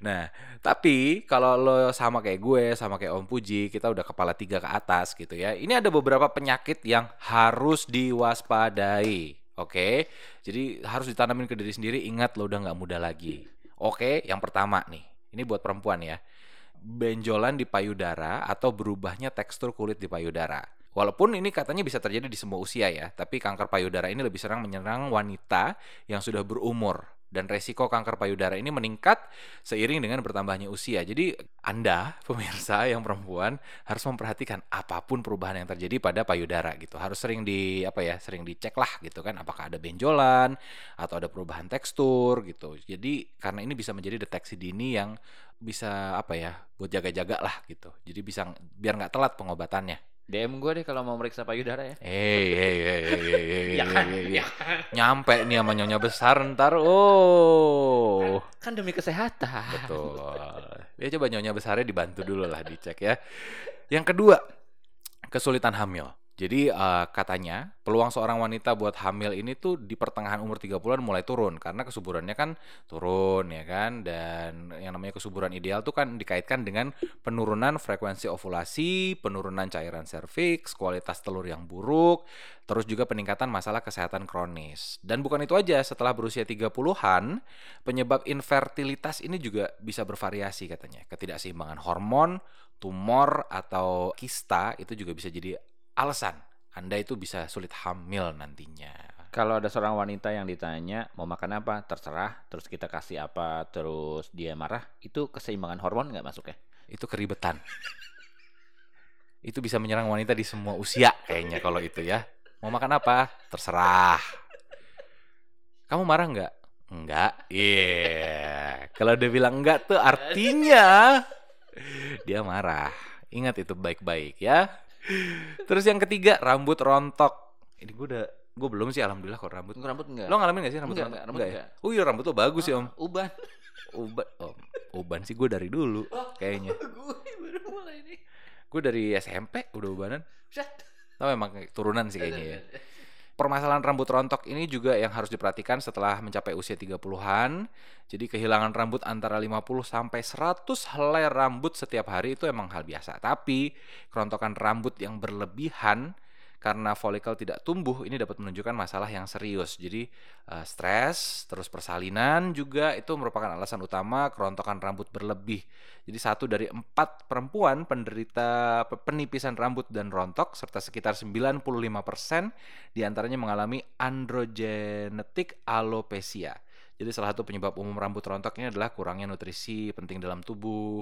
Nah, 0.00 0.32
tapi 0.64 1.22
kalau 1.28 1.54
lo 1.60 1.76
sama 1.94 2.24
kayak 2.24 2.40
gue, 2.40 2.64
sama 2.74 2.96
kayak 2.98 3.14
Om 3.14 3.26
Puji, 3.28 3.70
kita 3.70 3.92
udah 3.92 4.02
kepala 4.02 4.32
tiga 4.34 4.58
ke 4.58 4.66
atas 4.66 5.14
gitu 5.14 5.36
ya. 5.36 5.54
Ini 5.54 5.78
ada 5.78 5.92
beberapa 5.92 6.26
penyakit 6.26 6.82
yang 6.82 7.06
harus 7.22 7.86
diwaspadai. 7.86 9.36
Oke, 9.60 10.08
jadi 10.40 10.80
harus 10.88 11.06
ditanamin 11.10 11.44
ke 11.44 11.54
diri 11.54 11.70
sendiri. 11.70 11.98
Ingat 12.08 12.40
lo 12.40 12.48
udah 12.48 12.64
nggak 12.64 12.78
muda 12.80 12.96
lagi. 12.96 13.44
Oke, 13.76 14.24
yang 14.24 14.40
pertama 14.40 14.80
nih, 14.88 15.04
ini 15.36 15.42
buat 15.44 15.60
perempuan 15.60 16.00
ya 16.00 16.16
benjolan 16.80 17.60
di 17.60 17.68
payudara 17.68 18.48
atau 18.48 18.72
berubahnya 18.72 19.28
tekstur 19.28 19.76
kulit 19.76 20.00
di 20.00 20.08
payudara. 20.08 20.64
Walaupun 20.90 21.38
ini 21.38 21.54
katanya 21.54 21.86
bisa 21.86 22.02
terjadi 22.02 22.26
di 22.26 22.34
semua 22.34 22.58
usia 22.58 22.90
ya, 22.90 23.14
tapi 23.14 23.38
kanker 23.38 23.70
payudara 23.70 24.10
ini 24.10 24.26
lebih 24.26 24.42
sering 24.42 24.58
menyerang 24.58 25.08
wanita 25.14 25.78
yang 26.10 26.18
sudah 26.18 26.42
berumur 26.42 27.06
dan 27.30 27.46
resiko 27.46 27.86
kanker 27.86 28.18
payudara 28.18 28.58
ini 28.58 28.74
meningkat 28.74 29.22
seiring 29.62 30.02
dengan 30.02 30.18
bertambahnya 30.20 30.66
usia. 30.66 31.06
Jadi 31.06 31.30
Anda 31.62 32.14
pemirsa 32.26 32.90
yang 32.90 33.06
perempuan 33.06 33.56
harus 33.86 34.04
memperhatikan 34.10 34.66
apa 34.66 34.98
pun 35.06 35.22
perubahan 35.22 35.62
yang 35.62 35.70
terjadi 35.70 36.02
pada 36.02 36.26
payudara 36.26 36.74
gitu. 36.76 36.98
Harus 36.98 37.22
sering 37.22 37.46
di 37.46 37.86
apa 37.86 38.02
ya, 38.02 38.18
sering 38.18 38.42
dicek 38.42 38.74
lah 38.74 38.90
gitu 39.00 39.22
kan 39.22 39.38
apakah 39.38 39.70
ada 39.70 39.78
benjolan 39.78 40.58
atau 40.98 41.14
ada 41.22 41.30
perubahan 41.30 41.70
tekstur 41.70 42.42
gitu. 42.42 42.74
Jadi 42.82 43.38
karena 43.38 43.62
ini 43.62 43.78
bisa 43.78 43.94
menjadi 43.94 44.26
deteksi 44.26 44.58
dini 44.58 44.98
yang 44.98 45.14
bisa 45.60 46.18
apa 46.18 46.34
ya 46.34 46.52
buat 46.74 46.90
jaga-jaga 46.90 47.38
lah 47.38 47.62
gitu. 47.70 47.94
Jadi 48.02 48.20
bisa 48.26 48.50
biar 48.58 48.98
nggak 48.98 49.14
telat 49.14 49.38
pengobatannya. 49.38 50.09
DM 50.30 50.62
gue 50.62 50.70
deh 50.80 50.84
kalau 50.86 51.02
mau 51.02 51.18
meriksa 51.18 51.42
payudara 51.42 51.82
ya 51.90 51.96
Hei, 51.98 52.46
hei, 52.54 52.76
hei, 52.78 53.02
hei, 53.02 53.20
hei, 53.20 53.44
hei, 53.50 53.70
ya 53.74 53.84
kan 53.84 54.06
ya 54.14 54.46
kan 54.46 54.78
Nyampe 54.94 55.42
nih 55.46 55.58
sama 55.58 55.72
nyonya 55.74 55.98
besar 55.98 56.36
ntar. 56.54 56.78
Oh. 56.78 58.38
Kan 58.62 58.78
demi 58.78 58.94
kesehatan. 58.94 59.86
Betul. 59.86 60.18
Ya 61.00 61.06
coba 61.16 61.26
nyonya 61.32 61.50
besarnya 61.50 61.86
dibantu 61.86 62.20
dulu 62.22 62.44
lah 62.46 62.62
dicek 62.62 62.98
ya. 63.00 63.14
Yang 63.90 64.14
kedua, 64.14 64.36
kesulitan 65.32 65.74
hamil. 65.74 66.10
Jadi 66.40 66.72
uh, 66.72 67.04
katanya 67.12 67.68
peluang 67.84 68.08
seorang 68.08 68.40
wanita 68.40 68.72
buat 68.72 68.96
hamil 69.04 69.36
ini 69.36 69.52
tuh 69.60 69.76
di 69.76 69.92
pertengahan 69.92 70.40
umur 70.40 70.56
30-an 70.56 71.04
mulai 71.04 71.20
turun 71.20 71.60
karena 71.60 71.84
kesuburannya 71.84 72.32
kan 72.32 72.56
turun 72.88 73.52
ya 73.52 73.60
kan 73.68 74.00
dan 74.00 74.72
yang 74.80 74.96
namanya 74.96 75.20
kesuburan 75.20 75.52
ideal 75.52 75.84
tuh 75.84 75.92
kan 75.92 76.16
dikaitkan 76.16 76.64
dengan 76.64 76.96
penurunan 77.20 77.76
frekuensi 77.76 78.24
ovulasi, 78.32 79.20
penurunan 79.20 79.68
cairan 79.68 80.08
serviks, 80.08 80.72
kualitas 80.72 81.20
telur 81.20 81.44
yang 81.44 81.68
buruk, 81.68 82.24
terus 82.64 82.88
juga 82.88 83.04
peningkatan 83.04 83.52
masalah 83.52 83.84
kesehatan 83.84 84.24
kronis. 84.24 84.96
Dan 85.04 85.20
bukan 85.20 85.44
itu 85.44 85.52
aja, 85.60 85.76
setelah 85.84 86.16
berusia 86.16 86.48
30-an, 86.48 87.44
penyebab 87.84 88.24
infertilitas 88.24 89.20
ini 89.20 89.36
juga 89.36 89.76
bisa 89.76 90.08
bervariasi 90.08 90.72
katanya. 90.72 91.04
Ketidakseimbangan 91.04 91.84
hormon, 91.84 92.40
tumor 92.80 93.44
atau 93.52 94.16
kista 94.16 94.72
itu 94.80 94.96
juga 94.96 95.12
bisa 95.12 95.28
jadi 95.28 95.60
alasan 96.00 96.36
Anda 96.72 96.96
itu 96.96 97.18
bisa 97.18 97.50
sulit 97.50 97.74
hamil 97.84 98.32
nantinya. 98.32 98.94
Kalau 99.30 99.62
ada 99.62 99.70
seorang 99.70 99.94
wanita 99.94 100.34
yang 100.34 100.46
ditanya 100.46 101.06
mau 101.14 101.22
makan 101.22 101.62
apa, 101.62 101.86
terserah, 101.86 102.46
terus 102.50 102.66
kita 102.66 102.90
kasih 102.90 103.30
apa, 103.30 103.62
terus 103.70 104.26
dia 104.34 104.58
marah, 104.58 104.82
itu 105.02 105.30
keseimbangan 105.30 105.78
hormon 105.82 106.10
nggak 106.10 106.26
masuk 106.26 106.50
ya? 106.50 106.56
Itu 106.90 107.06
keribetan. 107.06 107.58
itu 109.48 109.58
bisa 109.62 109.80
menyerang 109.80 110.10
wanita 110.10 110.36
di 110.36 110.44
semua 110.44 110.76
usia 110.76 111.14
kayaknya 111.24 111.62
kalau 111.62 111.78
itu 111.78 112.02
ya. 112.02 112.26
Mau 112.60 112.68
makan 112.68 113.00
apa? 113.00 113.30
Terserah. 113.48 114.20
Kamu 115.88 116.02
marah 116.04 116.26
nggak? 116.28 116.52
Enggak. 116.90 117.32
Iya. 117.48 117.86
Yeah. 117.86 118.74
Kalau 118.92 119.14
dia 119.14 119.30
bilang 119.30 119.62
enggak 119.62 119.88
tuh 119.88 119.96
artinya 119.96 121.22
dia 122.26 122.40
marah. 122.42 122.92
Ingat 123.30 123.62
itu 123.62 123.72
baik-baik 123.78 124.42
ya. 124.42 124.68
Terus 125.68 125.84
yang 125.86 125.98
ketiga 126.02 126.38
rambut 126.40 126.78
rontok. 126.78 127.32
Ini 127.80 127.90
gue 127.92 128.06
udah 128.10 128.24
gue 128.50 128.68
belum 128.68 128.92
sih 128.92 129.00
alhamdulillah 129.00 129.40
kalau 129.40 129.52
rambut. 129.62 129.74
Rambut 129.78 130.06
enggak. 130.10 130.26
Lo 130.28 130.36
ngalamin 130.36 130.60
gak 130.66 130.72
sih 130.74 130.80
rambut 130.82 130.96
Enggak, 130.96 131.06
rontok? 131.06 131.16
enggak, 131.16 131.26
rambut 131.28 131.40
ya? 131.40 131.48
enggak. 131.48 131.66
Oh 131.84 131.90
iya 131.90 132.02
rambut 132.04 132.24
lo 132.28 132.32
bagus 132.34 132.62
sih 132.66 132.74
om. 132.76 132.86
Uban. 132.98 133.28
Uban, 133.90 134.26
oh, 134.38 134.54
uban 134.94 135.20
sih 135.26 135.34
gue 135.34 135.48
dari 135.50 135.66
dulu 135.66 136.06
kayaknya. 136.38 136.70
gue 136.96 137.14
baru 137.42 137.58
mulai 137.70 137.96
nih. 138.06 138.18
Gue 138.70 138.80
dari 138.82 139.02
SMP 139.18 139.66
udah 139.74 139.88
ubanan. 139.90 140.20
Tapi 141.20 141.30
emang 141.36 141.50
turunan 141.74 142.06
sih 142.08 142.16
kayaknya 142.16 142.44
ya. 142.56 142.60
Permasalahan 143.40 143.80
rambut 143.80 144.04
rontok 144.04 144.44
ini 144.52 144.68
juga 144.68 144.92
yang 145.00 145.16
harus 145.16 145.32
diperhatikan 145.32 145.80
setelah 145.80 146.20
mencapai 146.20 146.52
usia 146.52 146.76
30-an. 146.76 147.72
Jadi 148.04 148.28
kehilangan 148.28 148.76
rambut 148.76 149.00
antara 149.08 149.40
50 149.40 149.64
sampai 149.80 150.20
100 150.20 150.68
helai 150.92 151.24
rambut 151.24 151.72
setiap 151.72 152.12
hari 152.12 152.36
itu 152.36 152.44
emang 152.44 152.68
hal 152.68 152.84
biasa. 152.84 153.16
Tapi 153.16 153.72
kerontokan 154.12 154.52
rambut 154.52 154.92
yang 155.00 155.16
berlebihan 155.16 156.12
karena 156.60 156.92
folikel 156.92 157.32
tidak 157.40 157.64
tumbuh 157.64 158.04
ini 158.04 158.20
dapat 158.20 158.36
menunjukkan 158.36 158.76
masalah 158.76 159.08
yang 159.08 159.24
serius. 159.24 159.80
Jadi 159.80 160.04
uh, 160.52 160.60
stres, 160.60 161.48
terus 161.48 161.72
persalinan 161.72 162.52
juga 162.52 162.92
itu 162.92 163.16
merupakan 163.16 163.48
alasan 163.48 163.80
utama 163.80 164.28
kerontokan 164.28 164.76
rambut 164.76 165.08
berlebih. 165.08 165.64
Jadi 166.04 166.18
satu 166.20 166.44
dari 166.44 166.68
empat 166.68 167.24
perempuan 167.24 167.88
penderita 167.88 168.84
penipisan 169.08 169.56
rambut 169.56 169.88
dan 169.88 170.12
rontok 170.12 170.52
serta 170.52 170.84
sekitar 170.84 171.16
95% 171.16 171.64
di 172.92 173.00
antaranya 173.08 173.40
mengalami 173.40 173.80
androgenetic 173.96 175.64
alopecia. 175.64 176.60
Jadi 177.00 177.16
salah 177.16 177.32
satu 177.32 177.48
penyebab 177.48 177.80
umum 177.80 177.96
rambut 177.96 178.20
rontok 178.20 178.60
ini 178.60 178.68
adalah 178.68 178.92
kurangnya 178.92 179.24
nutrisi 179.24 179.88
penting 179.96 180.20
dalam 180.20 180.44
tubuh 180.44 181.00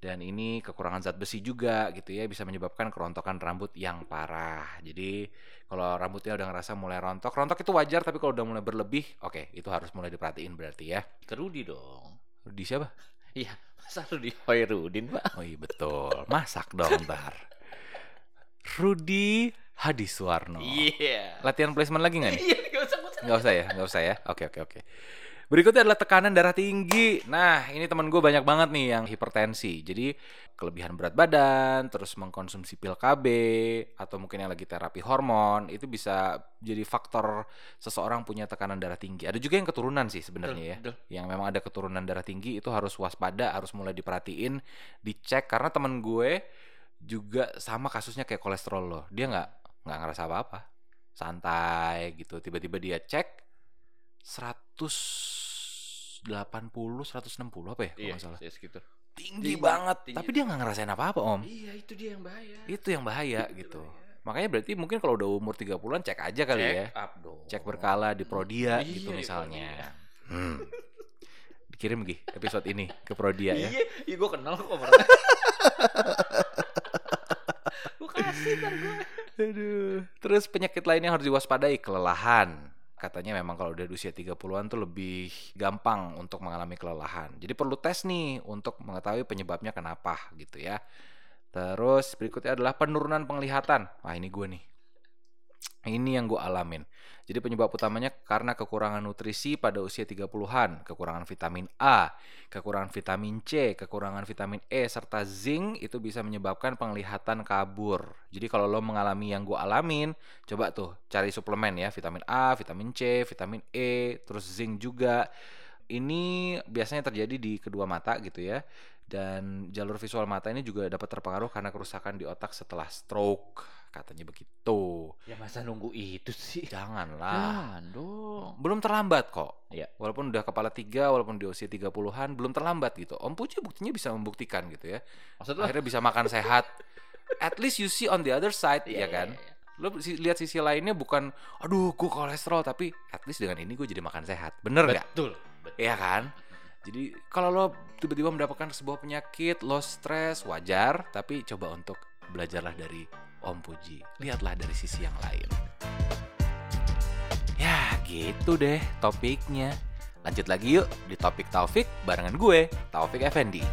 dan 0.00 0.24
ini 0.24 0.64
kekurangan 0.64 1.04
zat 1.04 1.16
besi 1.20 1.44
juga 1.44 1.92
gitu 1.92 2.16
ya 2.16 2.24
bisa 2.24 2.48
menyebabkan 2.48 2.88
kerontokan 2.88 3.36
rambut 3.36 3.68
yang 3.76 4.08
parah. 4.08 4.80
Jadi 4.80 5.28
kalau 5.68 6.00
rambutnya 6.00 6.40
udah 6.40 6.48
ngerasa 6.48 6.72
mulai 6.72 6.98
rontok, 6.98 7.36
rontok 7.36 7.60
itu 7.60 7.70
wajar 7.76 8.00
tapi 8.00 8.16
kalau 8.16 8.32
udah 8.32 8.46
mulai 8.48 8.64
berlebih, 8.64 9.04
oke 9.20 9.36
okay, 9.36 9.44
itu 9.52 9.68
harus 9.68 9.92
mulai 9.92 10.08
diperhatiin 10.08 10.56
berarti 10.56 10.96
ya. 10.96 11.04
Ke 11.04 11.36
Rudi 11.36 11.68
dong. 11.68 12.16
Rudi 12.48 12.64
siapa? 12.64 12.88
Iya, 13.36 13.52
masa 13.76 14.08
Rudi 14.08 14.32
Hoirudin 14.48 15.12
pak? 15.12 15.36
Oh 15.36 15.44
iya 15.44 15.60
betul, 15.60 16.24
masak 16.32 16.72
dong 16.72 17.04
ntar. 17.04 17.36
Rudi 18.80 19.52
Hadiswarno. 19.84 20.64
Iya. 20.64 20.96
Yeah. 20.96 21.28
Latihan 21.44 21.76
placement 21.76 22.04
lagi 22.04 22.24
nggak 22.24 22.32
nih? 22.36 22.42
Iya, 22.42 22.58
nggak 22.72 22.84
usah, 22.84 22.98
Nggak 23.20 23.36
usah 23.36 23.52
ya, 23.52 23.64
nggak 23.76 23.86
usah 23.88 24.00
ya. 24.00 24.14
Oke 24.32 24.42
oke 24.48 24.60
oke. 24.64 24.80
Berikutnya 25.50 25.82
adalah 25.82 25.98
tekanan 25.98 26.30
darah 26.30 26.54
tinggi. 26.54 27.26
Nah, 27.26 27.66
ini 27.74 27.90
teman 27.90 28.06
gue 28.06 28.22
banyak 28.22 28.46
banget 28.46 28.70
nih 28.70 28.94
yang 28.94 29.02
hipertensi. 29.10 29.82
Jadi 29.82 30.14
kelebihan 30.54 30.94
berat 30.94 31.10
badan, 31.18 31.90
terus 31.90 32.14
mengkonsumsi 32.14 32.78
pil 32.78 32.94
KB, 32.94 33.26
atau 33.98 34.22
mungkin 34.22 34.46
yang 34.46 34.50
lagi 34.54 34.62
terapi 34.62 35.02
hormon, 35.02 35.66
itu 35.66 35.90
bisa 35.90 36.38
jadi 36.62 36.86
faktor 36.86 37.50
seseorang 37.82 38.22
punya 38.22 38.46
tekanan 38.46 38.78
darah 38.78 38.94
tinggi. 38.94 39.26
Ada 39.26 39.42
juga 39.42 39.58
yang 39.58 39.66
keturunan 39.66 40.06
sih 40.06 40.22
sebenarnya 40.22 40.62
ya. 40.62 40.76
Betul. 40.78 40.94
Yang 41.10 41.26
memang 41.26 41.46
ada 41.50 41.58
keturunan 41.58 42.02
darah 42.06 42.22
tinggi 42.22 42.62
itu 42.62 42.70
harus 42.70 42.94
waspada, 42.94 43.50
harus 43.50 43.74
mulai 43.74 43.90
diperhatiin, 43.90 44.62
dicek. 45.02 45.50
Karena 45.50 45.74
teman 45.74 45.98
gue 45.98 46.46
juga 47.02 47.50
sama 47.58 47.90
kasusnya 47.90 48.22
kayak 48.22 48.38
kolesterol 48.38 48.84
loh. 48.86 49.04
Dia 49.10 49.26
nggak 49.26 49.48
nggak 49.82 49.98
ngerasa 49.98 50.22
apa-apa, 50.30 50.62
santai 51.10 52.14
gitu. 52.14 52.38
Tiba-tiba 52.38 52.78
dia 52.78 53.02
cek 53.02 53.42
180 56.22 56.72
160 57.02 57.40
apa 57.66 57.82
ya 57.82 57.90
kalau 57.90 58.00
Iya, 58.02 58.12
nggak 58.12 58.20
salah 58.20 58.38
iya, 58.38 58.50
segitu. 58.50 58.78
tinggi, 59.10 59.42
Tinggi, 59.46 59.52
banget 59.56 59.98
tinggi. 60.04 60.16
tapi 60.16 60.30
dia 60.30 60.42
nggak 60.44 60.58
ngerasain 60.58 60.90
apa-apa 60.90 61.20
om 61.20 61.40
Iya, 61.40 61.72
itu 61.74 61.92
dia 61.94 62.08
yang 62.12 62.22
bahaya. 62.22 62.58
itu 62.66 62.88
yang 62.88 63.02
bahaya 63.02 63.42
gitu 63.50 63.80
makanya 64.20 64.48
berarti 64.50 64.72
mungkin 64.74 64.98
kalau 64.98 65.16
udah 65.16 65.28
umur 65.30 65.54
30-an 65.54 65.76
cek 66.02 66.20
aja 66.22 66.42
kali 66.44 66.60
Check 66.62 66.76
ya 66.76 66.86
up 66.94 67.12
dong. 67.18 67.40
cek 67.46 67.62
berkala 67.62 68.12
di 68.12 68.22
Prodia 68.22 68.78
Iya, 68.78 68.92
gitu 68.94 69.10
di 69.10 69.16
misalnya 69.16 69.96
hmm. 70.26 70.56
dikirim 71.70 72.04
Gi 72.04 72.20
episode 72.30 72.66
ini 72.66 72.84
ke 73.00 73.12
Prodia 73.12 73.52
ya 73.54 73.68
Iya, 73.70 73.82
iya 74.04 74.14
gue 74.14 74.30
kenal 74.30 74.54
kok 74.54 74.68
orangnya. 74.68 75.08
gue 77.96 78.08
kasih 78.10 78.52
ntar 78.56 78.72
gue. 78.74 78.94
Aduh. 79.40 79.98
Terus 80.18 80.44
penyakit 80.46 80.84
lain 80.84 81.00
yang 81.00 81.14
harus 81.14 81.24
diwaspadai 81.24 81.76
kelelahan. 81.76 82.68
Katanya 83.00 83.32
memang 83.40 83.56
kalau 83.56 83.72
udah 83.72 83.88
di 83.88 83.96
usia 83.96 84.12
30-an 84.12 84.68
tuh 84.68 84.84
lebih 84.84 85.32
gampang 85.56 86.20
untuk 86.20 86.44
mengalami 86.44 86.76
kelelahan. 86.76 87.32
Jadi 87.40 87.56
perlu 87.56 87.80
tes 87.80 88.04
nih 88.04 88.44
untuk 88.44 88.76
mengetahui 88.84 89.24
penyebabnya 89.24 89.72
kenapa 89.72 90.20
gitu 90.36 90.60
ya. 90.60 90.76
Terus 91.48 92.12
berikutnya 92.20 92.60
adalah 92.60 92.76
penurunan 92.76 93.24
penglihatan. 93.24 93.88
Wah 94.04 94.12
ini 94.12 94.28
gue 94.28 94.46
nih. 94.52 94.62
Ini 95.80 96.20
yang 96.20 96.28
gue 96.28 96.36
alamin. 96.36 96.84
Jadi 97.30 97.38
penyebab 97.38 97.70
utamanya 97.70 98.10
karena 98.10 98.58
kekurangan 98.58 98.98
nutrisi 99.06 99.54
pada 99.54 99.78
usia 99.78 100.02
30-an, 100.02 100.82
kekurangan 100.82 101.22
vitamin 101.22 101.70
A, 101.78 102.10
kekurangan 102.50 102.90
vitamin 102.90 103.38
C, 103.46 103.78
kekurangan 103.78 104.26
vitamin 104.26 104.58
E 104.66 104.82
serta 104.90 105.22
zinc 105.22 105.78
itu 105.78 106.02
bisa 106.02 106.26
menyebabkan 106.26 106.74
penglihatan 106.74 107.46
kabur. 107.46 108.18
Jadi 108.34 108.50
kalau 108.50 108.66
lo 108.66 108.82
mengalami 108.82 109.30
yang 109.30 109.46
gue 109.46 109.54
alamin, 109.54 110.10
coba 110.42 110.74
tuh 110.74 110.98
cari 111.06 111.30
suplemen 111.30 111.78
ya, 111.78 111.94
vitamin 111.94 112.26
A, 112.26 112.58
vitamin 112.58 112.90
C, 112.90 113.22
vitamin 113.22 113.62
E, 113.70 114.18
terus 114.26 114.50
zinc 114.50 114.82
juga. 114.82 115.30
Ini 115.90 116.22
biasanya 116.70 117.10
terjadi 117.10 117.34
di 117.34 117.58
kedua 117.58 117.82
mata 117.82 118.14
gitu 118.22 118.38
ya. 118.38 118.62
Dan 119.10 119.74
jalur 119.74 119.98
visual 119.98 120.22
mata 120.30 120.54
ini 120.54 120.62
juga 120.62 120.86
dapat 120.86 121.10
terpengaruh 121.18 121.50
karena 121.50 121.74
kerusakan 121.74 122.14
di 122.14 122.22
otak 122.22 122.54
setelah 122.54 122.86
stroke. 122.86 123.66
Katanya 123.90 124.22
begitu. 124.22 125.10
Ya 125.26 125.34
masa 125.34 125.66
nunggu 125.66 125.90
itu 125.90 126.30
sih? 126.30 126.62
Janganlah. 126.70 127.34
Jangan 127.34 127.82
dong. 127.90 128.54
Belum 128.62 128.78
terlambat 128.78 129.34
kok. 129.34 129.66
Iya. 129.74 129.90
Walaupun 129.98 130.30
udah 130.30 130.46
kepala 130.46 130.70
tiga, 130.70 131.10
walaupun 131.10 131.42
di 131.42 131.50
usia 131.50 131.66
30-an, 131.66 132.38
belum 132.38 132.54
terlambat 132.54 132.94
gitu. 133.02 133.18
Om 133.18 133.34
Puji 133.34 133.58
buktinya 133.58 133.90
bisa 133.90 134.14
membuktikan 134.14 134.70
gitu 134.70 134.94
ya. 134.94 135.02
Maksud 135.42 135.58
lo? 135.58 135.66
Akhirnya 135.66 135.82
bisa 135.82 135.98
makan 135.98 136.30
sehat. 136.30 136.70
At 137.42 137.58
least 137.58 137.82
you 137.82 137.90
see 137.90 138.06
on 138.06 138.22
the 138.22 138.30
other 138.30 138.54
side, 138.54 138.86
ya 138.86 139.06
Iya, 139.06 139.06
kan? 139.10 139.28
iya, 139.34 139.42
iya. 139.42 139.52
Lo 139.82 139.88
lihat 139.96 140.36
sisi 140.38 140.60
lainnya 140.62 140.94
bukan, 140.94 141.32
aduh 141.58 141.90
gue 141.96 142.10
kolesterol, 142.12 142.60
tapi 142.62 142.94
at 143.10 143.24
least 143.26 143.42
dengan 143.42 143.58
ini 143.58 143.74
gue 143.74 143.90
jadi 143.90 144.04
makan 144.04 144.22
sehat. 144.22 144.60
Bener 144.62 144.86
nggak? 144.86 145.18
Betul. 145.18 145.34
Betul. 145.64 145.78
Iya 145.80 145.94
kan? 145.96 146.22
Jadi 146.80 147.12
kalau 147.28 147.48
lo 147.52 147.64
tiba-tiba 148.00 148.32
mendapatkan 148.32 148.72
sebuah 148.72 149.04
penyakit, 149.04 149.60
lo 149.60 149.84
stres, 149.84 150.48
wajar. 150.48 151.08
Tapi 151.12 151.44
coba 151.44 151.76
untuk 151.76 152.00
belajarlah 152.32 152.72
dari 152.72 153.04
Om 153.44 153.58
Puji. 153.60 154.00
Lihatlah 154.20 154.56
dari 154.56 154.72
sisi 154.72 155.04
yang 155.04 155.16
lain. 155.20 155.48
Ya 157.60 157.92
gitu 158.08 158.56
deh 158.56 158.80
topiknya. 159.04 159.76
Lanjut 160.20 160.46
lagi 160.48 160.76
yuk 160.80 160.88
di 161.08 161.16
topik 161.16 161.48
Taufik 161.48 161.88
barengan 162.04 162.36
gue, 162.36 162.68
Taufik 162.92 163.24
Effendi. 163.24 163.64